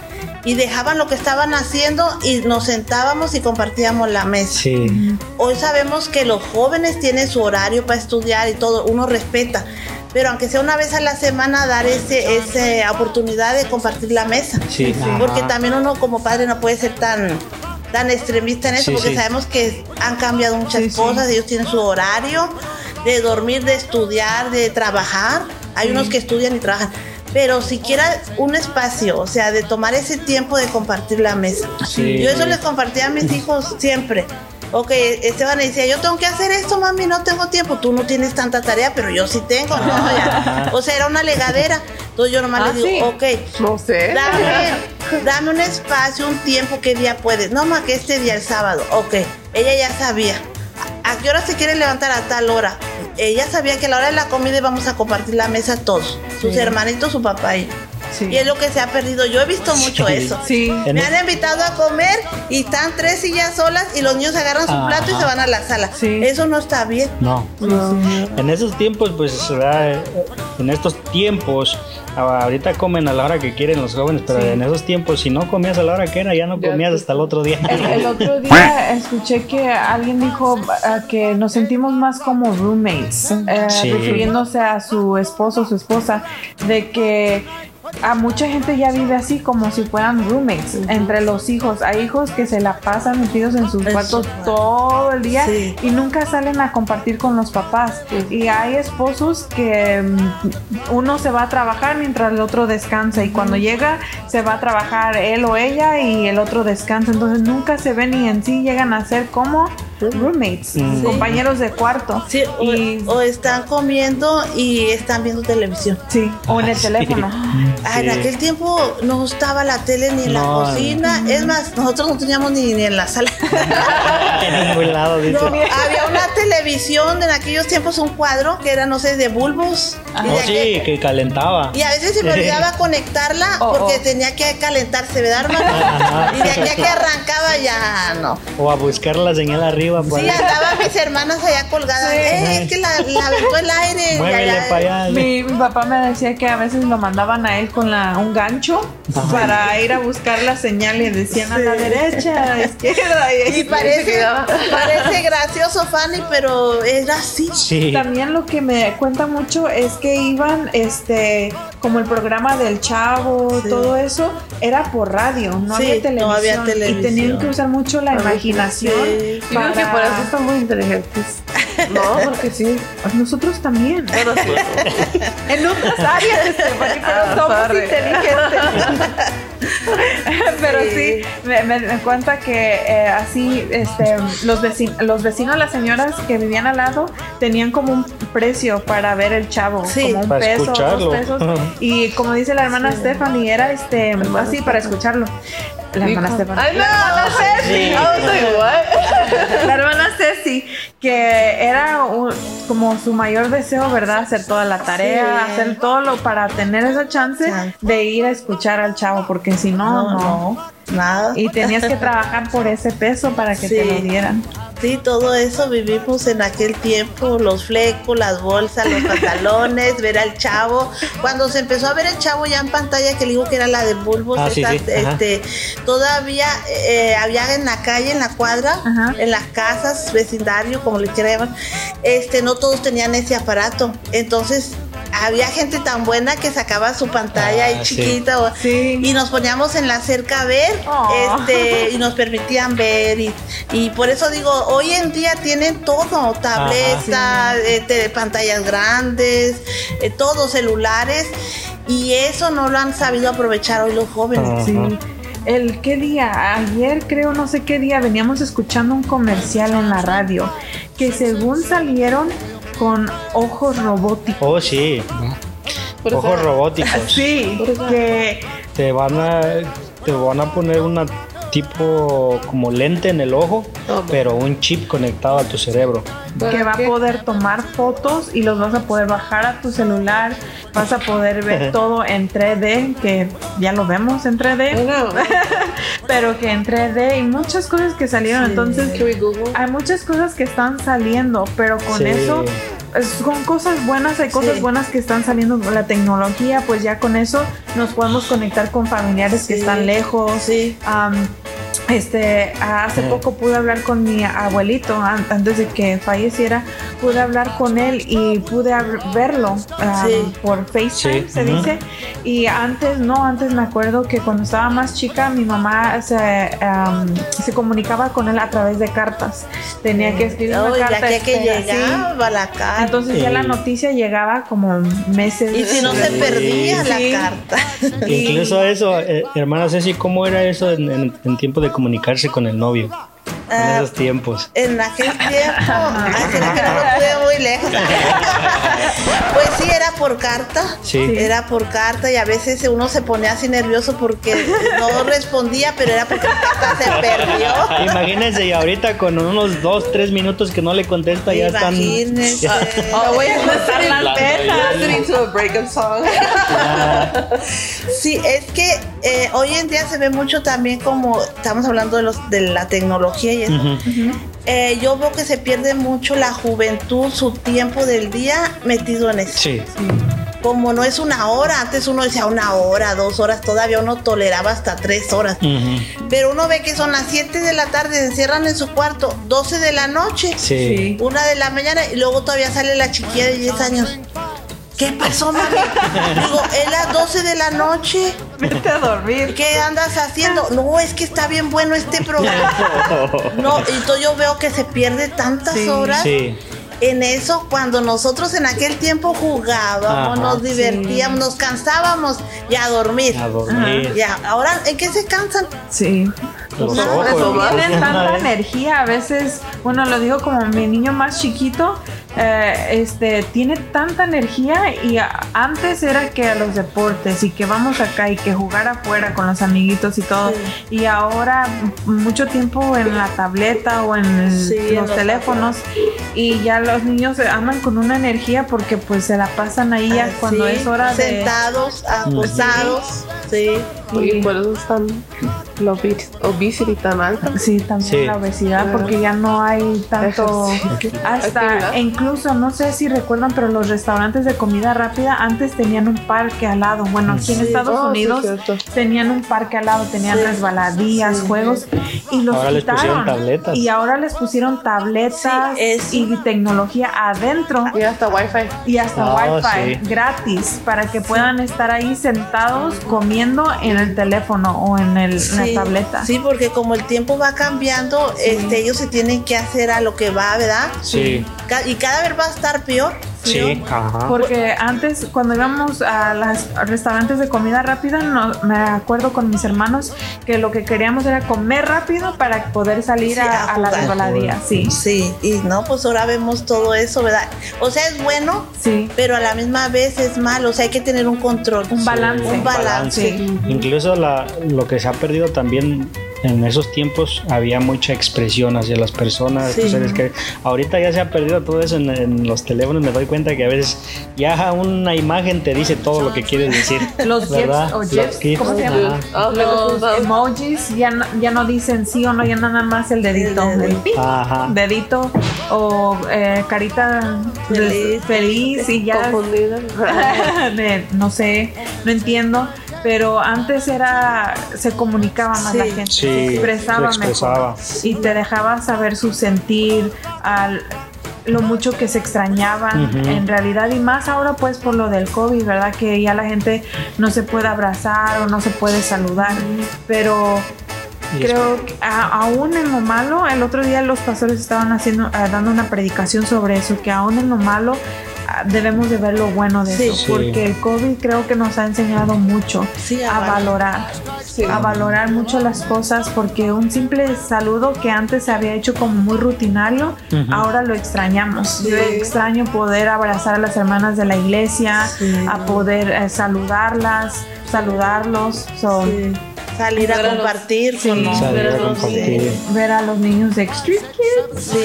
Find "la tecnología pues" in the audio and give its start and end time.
295.74-296.84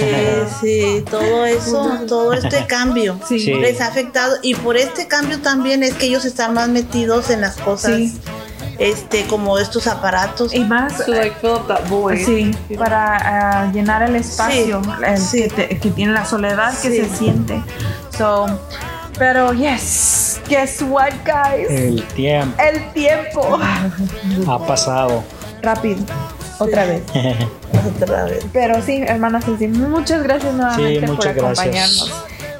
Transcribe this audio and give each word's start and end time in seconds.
sí, 0.61 1.05
todo 1.11 1.46
eso, 1.46 1.98
todo 2.09 2.33
este 2.33 2.66
cambio 2.66 3.18
les 3.31 3.81
ha 3.81 3.87
afectado 3.87 4.37
y 4.42 4.55
por 4.55 4.76
este 4.76 5.07
cambio 5.07 5.38
también 5.40 5.83
es 5.83 5.94
que 5.94 6.07
ellos 6.07 6.24
están 6.24 6.55
más 6.55 6.68
metidos 6.68 7.31
en 7.31 7.40
las 7.40 7.57
cosas, 7.57 7.96
Sí. 7.96 8.18
este, 8.79 9.24
como 9.26 9.59
estos 9.59 9.87
aparatos. 9.87 10.53
Y 10.55 10.61
más, 10.64 11.05
To 11.05 11.12
like 11.12 11.37
fill 11.40 11.50
up 11.50 11.68
that 11.68 11.87
void. 11.88 12.24
sí, 12.26 12.50
para 12.76 13.16
ah, 13.66 13.70
llenar 13.72 14.03
el 14.03 14.16
espacio 14.16 14.83
el 15.07 15.18
sí. 15.18 15.42
Que, 15.42 15.48
te- 15.48 15.79
que 15.79 15.90
tiene 15.90 16.12
la 16.12 16.24
soledad 16.24 16.72
que 16.81 16.90
se 16.90 17.16
siente. 17.16 17.62
So, 18.16 18.46
pero 19.18 19.53
yes, 19.53 20.30
guess 20.51 20.83
what, 20.83 21.13
guys? 21.25 21.71
El 21.71 22.03
tiempo 22.09 22.61
El 22.61 22.93
tiempo. 22.93 23.59
ha 24.49 24.67
pasado. 24.67 25.23
Rápido, 25.63 26.05
otra 26.59 26.85
vez. 26.87 27.03
Otra 28.03 28.25
vez. 28.25 28.45
Pero 28.53 28.83
sí, 28.83 29.03
hermanas, 29.07 29.45
Ceci, 29.45 29.69
muchas 29.69 30.23
gracias 30.23 30.53
nuevamente 30.53 31.01
por 31.07 31.17
muchas 31.17 31.37
acompañarnos. 31.37 32.13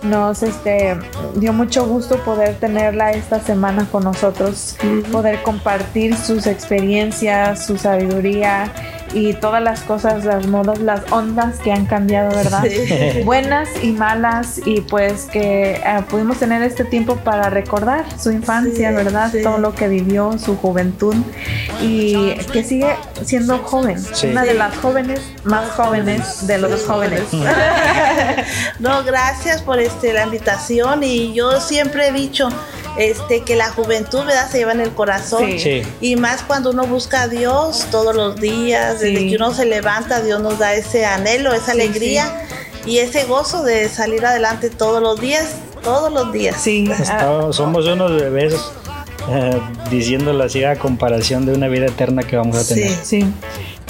Nos 0.03 0.43
este, 0.43 0.97
dio 1.35 1.53
mucho 1.53 1.87
gusto 1.87 2.17
poder 2.25 2.55
tenerla 2.55 3.11
esta 3.11 3.39
semana 3.41 3.87
con 3.91 4.05
nosotros, 4.05 4.77
poder 5.13 5.43
compartir 5.43 6.17
sus 6.17 6.47
experiencias, 6.47 7.67
su 7.67 7.77
sabiduría 7.77 8.73
y 9.13 9.35
todas 9.35 9.63
las 9.63 9.81
cosas, 9.83 10.25
las 10.25 10.47
modas, 10.47 10.79
las 10.81 11.01
ondas 11.11 11.59
que 11.59 11.73
han 11.73 11.87
cambiado, 11.87 12.31
¿verdad? 12.35 12.63
Sí. 12.69 13.23
Buenas 13.25 13.69
y 13.83 13.93
malas 13.93 14.61
y 14.65 14.81
pues 14.83 15.25
que 15.33 15.73
eh, 15.85 16.03
pudimos 16.09 16.39
tener 16.39 16.63
este 16.63 16.85
tiempo 16.85 17.17
para 17.17 17.51
recordar 17.51 18.05
su 18.19 18.31
infancia, 18.31 18.91
Sí, 18.91 18.95
¿verdad? 18.97 19.31
sí. 19.33 19.43
Todo 19.43 19.59
lo 19.59 19.75
que 19.75 19.89
vivió, 19.89 20.39
su 20.39 20.57
juventud 20.57 21.15
y 21.83 22.35
que 22.53 22.63
sigue 22.65 22.95
siendo 23.25 23.59
joven, 23.59 23.99
Sí. 24.13 24.29
una 24.29 24.45
de 24.45 24.55
las 24.55 24.77
jóvenes 24.79 25.21
más 25.45 25.69
jóvenes 25.71 26.47
de 26.47 26.59
los 26.59 26.85
jóvenes. 26.85 27.23
No, 28.79 29.03
gracias 29.05 29.63
por 29.63 29.79
este 29.79 30.13
la 30.13 30.25
invitación 30.25 31.03
y 31.03 31.33
yo 31.35 31.61
siempre 31.61 32.09
he 32.09 32.13
dicho 32.13 32.49
este 32.99 33.43
que 33.43 33.57
la 33.57 33.71
juventud 33.71 34.21
¿verdad? 34.25 34.51
se 34.51 34.59
lleva 34.59 34.73
en 34.73 34.81
el 34.81 34.91
corazón 34.95 35.45
Sí. 35.47 35.59
Sí. 35.59 35.83
y 36.01 36.17
más 36.17 36.43
cuando 36.43 36.71
uno 36.71 36.87
busca 36.87 37.23
a 37.23 37.29
Dios 37.29 37.87
todos 37.91 38.15
los 38.15 38.37
días, 38.41 39.01
desde 39.01 39.29
que 39.29 39.37
uno 39.37 39.55
se 39.55 39.65
levanta, 39.67 40.21
Dios 40.21 40.41
nos 40.41 40.59
da 40.59 40.75
ese 40.75 41.05
anhelo, 41.07 41.53
esa 41.53 41.67
Sí, 41.67 41.71
alegría 41.73 42.47
y 42.87 42.99
ese 42.99 43.25
gozo 43.25 43.63
de 43.63 43.89
salir 43.89 44.25
adelante 44.27 44.71
todos 44.71 45.03
los 45.03 45.21
días, 45.21 45.47
todos 45.83 46.13
los 46.13 46.33
días. 46.33 46.57
Sí, 46.61 46.91
Está- 46.91 47.53
somos 47.53 47.87
unos 47.87 48.13
bebés 48.21 48.55
eh, 49.29 49.61
diciéndolo 49.91 50.45
así 50.45 50.65
a 50.65 50.77
comparación 50.77 51.45
de 51.47 51.53
una 51.53 51.69
vida 51.69 51.87
eterna 51.87 52.23
que 52.23 52.37
vamos 52.37 52.57
a 52.57 52.67
tener. 52.67 52.91
Sí. 52.91 53.21
sí. 53.23 53.33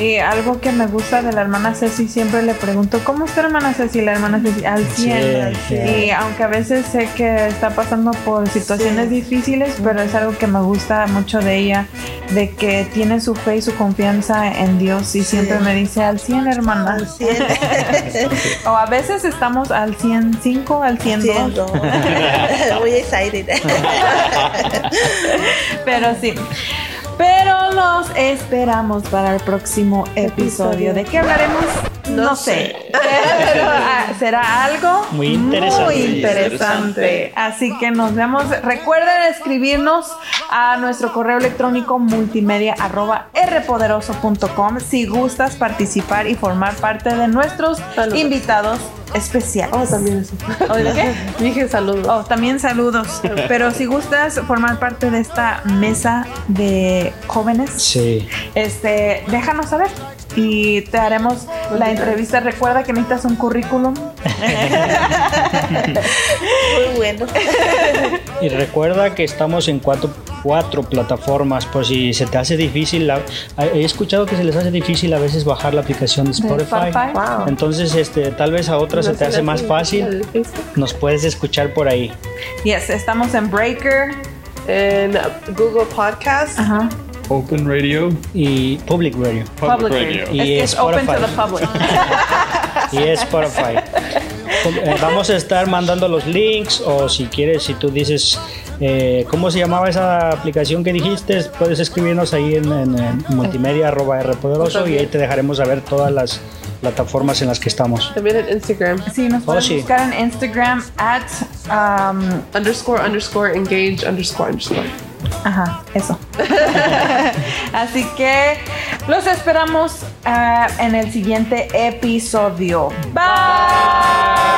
Y 0.01 0.17
algo 0.17 0.61
que 0.63 0.73
me 0.73 0.87
gusta 0.87 1.21
de 1.21 1.31
la 1.31 1.43
hermana 1.43 1.75
Ceci, 1.75 2.09
siempre 2.09 2.43
le 2.43 2.55
pregunto, 2.55 3.01
¿cómo 3.05 3.27
está 3.27 3.43
hermana 3.43 3.75
Ceci? 3.75 4.01
La 4.01 4.13
hermana 4.13 4.41
Ceci, 4.43 4.65
al 4.65 4.87
100. 4.87 5.55
Sí, 5.69 5.75
Y 5.75 6.11
aunque 6.11 6.43
a 6.43 6.47
veces 6.47 6.87
sé 6.87 7.07
que 7.15 7.49
está 7.49 7.71
pasando 7.71 8.13
por 8.25 8.49
situaciones 8.49 9.11
difíciles, 9.11 9.75
pero 9.85 10.01
es 10.01 10.15
algo 10.15 10.37
que 10.39 10.47
me 10.47 10.63
gusta 10.63 11.07
mucho 11.07 11.41
de 11.41 11.59
ella, 11.59 11.87
de 12.31 12.49
que 12.49 12.87
tiene 12.95 13.21
su 13.21 13.35
fe 13.35 13.59
y 13.59 13.63
su 13.63 13.75
confianza 13.75 14.51
en 14.51 14.79
Dios 14.79 15.15
y 15.15 15.23
siempre 15.23 15.59
me 15.61 15.75
dice, 15.75 16.03
al 16.03 16.19
100 16.19 16.47
hermana. 16.47 16.95
Al 16.95 17.07
cien. 17.07 17.37
O 18.65 18.71
a 18.71 18.87
veces 18.87 19.25
estamos 19.25 19.71
al 19.71 19.97
105, 19.97 20.83
al 20.83 20.99
102. 20.99 21.37
Siendo. 21.37 21.67
Muy 22.81 22.91
excited. 22.93 23.47
Pero 25.85 26.15
sí. 26.21 26.35
Pero 27.21 27.71
los 27.73 28.09
esperamos 28.17 29.03
para 29.11 29.35
el 29.35 29.43
próximo 29.43 30.05
episodio. 30.17 30.95
¿De 30.95 31.05
qué 31.05 31.19
hablaremos? 31.19 31.67
No, 32.11 32.23
No 32.25 32.37
sé. 32.37 32.77
Pero 32.93 33.65
ah, 33.69 34.07
será 34.19 34.65
algo 34.65 35.07
Muy 35.13 35.29
interesante. 35.35 35.85
muy 35.85 35.95
interesante. 35.95 37.33
Así 37.37 37.77
que 37.79 37.91
nos 37.91 38.15
vemos. 38.15 38.45
Recuerden 38.63 39.23
escribirnos 39.31 40.07
a 40.51 40.77
nuestro 40.77 41.13
correo 41.13 41.39
electrónico 41.39 41.99
multimedia 41.99 42.75
arroba 42.79 43.29
rpoderoso.com 43.35 44.79
si 44.81 45.07
gustas 45.07 45.57
participar 45.57 46.27
y 46.27 46.35
formar 46.35 46.75
parte 46.75 47.15
de 47.15 47.29
nuestros 47.29 47.79
Saludos. 47.95 48.19
invitados 48.19 48.79
especiales. 49.15 49.75
Oh, 49.75 49.85
también 49.85 50.19
eso. 50.19 50.35
¿O 50.69 50.75
de 50.77 50.93
qué? 50.93 51.15
Dije 51.45 51.69
saludos. 51.69 52.07
Oh, 52.09 52.25
también 52.25 52.61
saludos. 52.61 53.21
Pero 53.49 53.71
si 53.73 53.87
gustas 53.87 54.41
formar 54.47 54.79
parte 54.79 55.11
de 55.11 55.21
esta 55.21 55.63
mesa 55.65 56.27
de 56.49 57.13
jóvenes, 57.27 57.71
Sí. 57.83 58.29
este, 58.55 59.25
déjanos 59.29 59.69
saber 59.71 59.89
y 60.37 60.83
te 60.83 60.99
haremos 60.99 61.47
la 61.77 61.91
entrevista. 61.91 62.41
Recuerda 62.41 62.83
que 62.83 62.93
necesitas 62.93 63.25
un 63.25 63.37
currículum. 63.37 63.95
Muy 65.71 66.97
bueno. 66.97 67.27
Y 68.41 68.49
recuerda 68.49 69.15
que 69.15 69.25
estamos 69.25 69.69
en 69.69 69.79
cuatro, 69.81 70.11
cuatro 70.43 70.83
plataformas, 70.83 71.67
por 71.67 71.85
si 71.87 72.13
se 72.15 72.27
te 72.27 72.39
hace 72.39 72.57
difícil. 72.57 73.07
la- 73.07 73.21
he 73.75 73.85
escuchado 73.85 74.27
que 74.27 74.37
se 74.37 74.45
les 74.45 74.57
hace 74.57 74.71
difícil 74.71 75.13
a 75.15 75.19
veces 75.19 75.45
bajar 75.45 75.75
la 75.75 75.83
aplicación 75.83 76.27
de 76.27 76.33
de 76.33 76.39
Spotify. 76.39 76.89
Spotify. 76.89 77.13
Wow. 77.13 77.49
Entonces, 77.49 77.95
este, 77.95 78.31
tal 78.31 78.53
vez 78.53 78.69
a 78.69 78.79
otras 78.79 79.07
se 79.07 79.15
te 79.15 79.25
hace 79.25 79.43
más 79.43 79.63
fácil. 79.63 80.25
Nos 80.77 80.95
puedes 80.95 81.25
escuchar 81.25 81.75
por 81.75 81.89
ahí. 81.89 82.13
Yes, 82.65 82.89
estamos 82.91 83.35
en 83.35 83.51
Breaker. 83.51 84.15
En 84.69 85.13
Google 85.57 85.87
Podcast. 85.95 86.59
Ajá. 86.59 86.89
Open 87.31 87.67
Radio, 87.67 88.11
Y 88.35 88.77
Public 88.79 89.15
Radio. 89.17 89.45
Public, 89.59 89.93
Radio. 89.93 90.25
Y 90.33 90.59
es 90.59 90.73
es 90.75 90.79
open 90.79 91.07
to 91.07 91.13
Spotify. 91.13 91.27
the 91.27 91.43
public. 91.43 91.69
Y 92.93 92.99
es 92.99 93.21
Spotify. 93.23 93.77
Eh, 94.67 94.97
Vamos 95.01 95.31
a 95.31 95.37
estar 95.37 95.69
mandando 95.69 96.09
los 96.09 96.27
links 96.27 96.83
o 96.85 97.09
si 97.09 97.27
quieres, 97.27 97.63
si 97.63 97.75
tú 97.75 97.89
dices, 97.91 98.39
eh, 98.81 99.25
¿cómo 99.31 99.49
se 99.51 99.61
llamaba 99.61 99.89
esa 99.89 100.31
aplicación 100.31 100.83
que 100.83 100.93
dijiste? 100.93 101.45
Puedes 101.59 101.79
escribirnos 101.79 102.35
ahí 102.35 102.57
en, 102.57 102.71
en, 102.73 102.99
en 102.99 103.25
multimedia 103.29 103.89
arroba 103.89 104.21
R 104.21 104.35
poderoso 104.35 104.89
y 104.89 104.99
ahí 104.99 105.07
te 105.07 105.19
dejaremos 105.19 105.59
saber 105.59 105.83
todas 105.83 106.11
las 106.13 106.41
plataformas 106.81 107.41
en 107.43 107.49
las 107.49 107.61
que 107.61 107.69
estamos. 107.69 108.13
También 108.15 108.37
en 108.39 108.49
Instagram. 108.57 108.99
Sí, 109.13 109.29
nos 109.29 109.45
pueden 109.45 109.63
sí. 109.63 109.77
buscar 109.77 110.13
en 110.13 110.25
Instagram 110.25 110.83
at 110.97 111.23
um, 111.69 112.43
Underscore, 112.55 113.05
underscore, 113.05 113.57
engage, 113.57 114.05
underscore, 114.09 114.51
underscore. 114.51 115.10
Ajá, 115.45 115.83
eso. 115.95 116.19
Así 117.73 118.05
que 118.17 118.59
los 119.09 119.27
esperamos 119.27 120.01
ah, 120.25 120.69
en 120.79 120.95
el 120.95 121.13
siguiente 121.13 121.69
episodio. 121.73 122.89
Bye. 123.13 124.50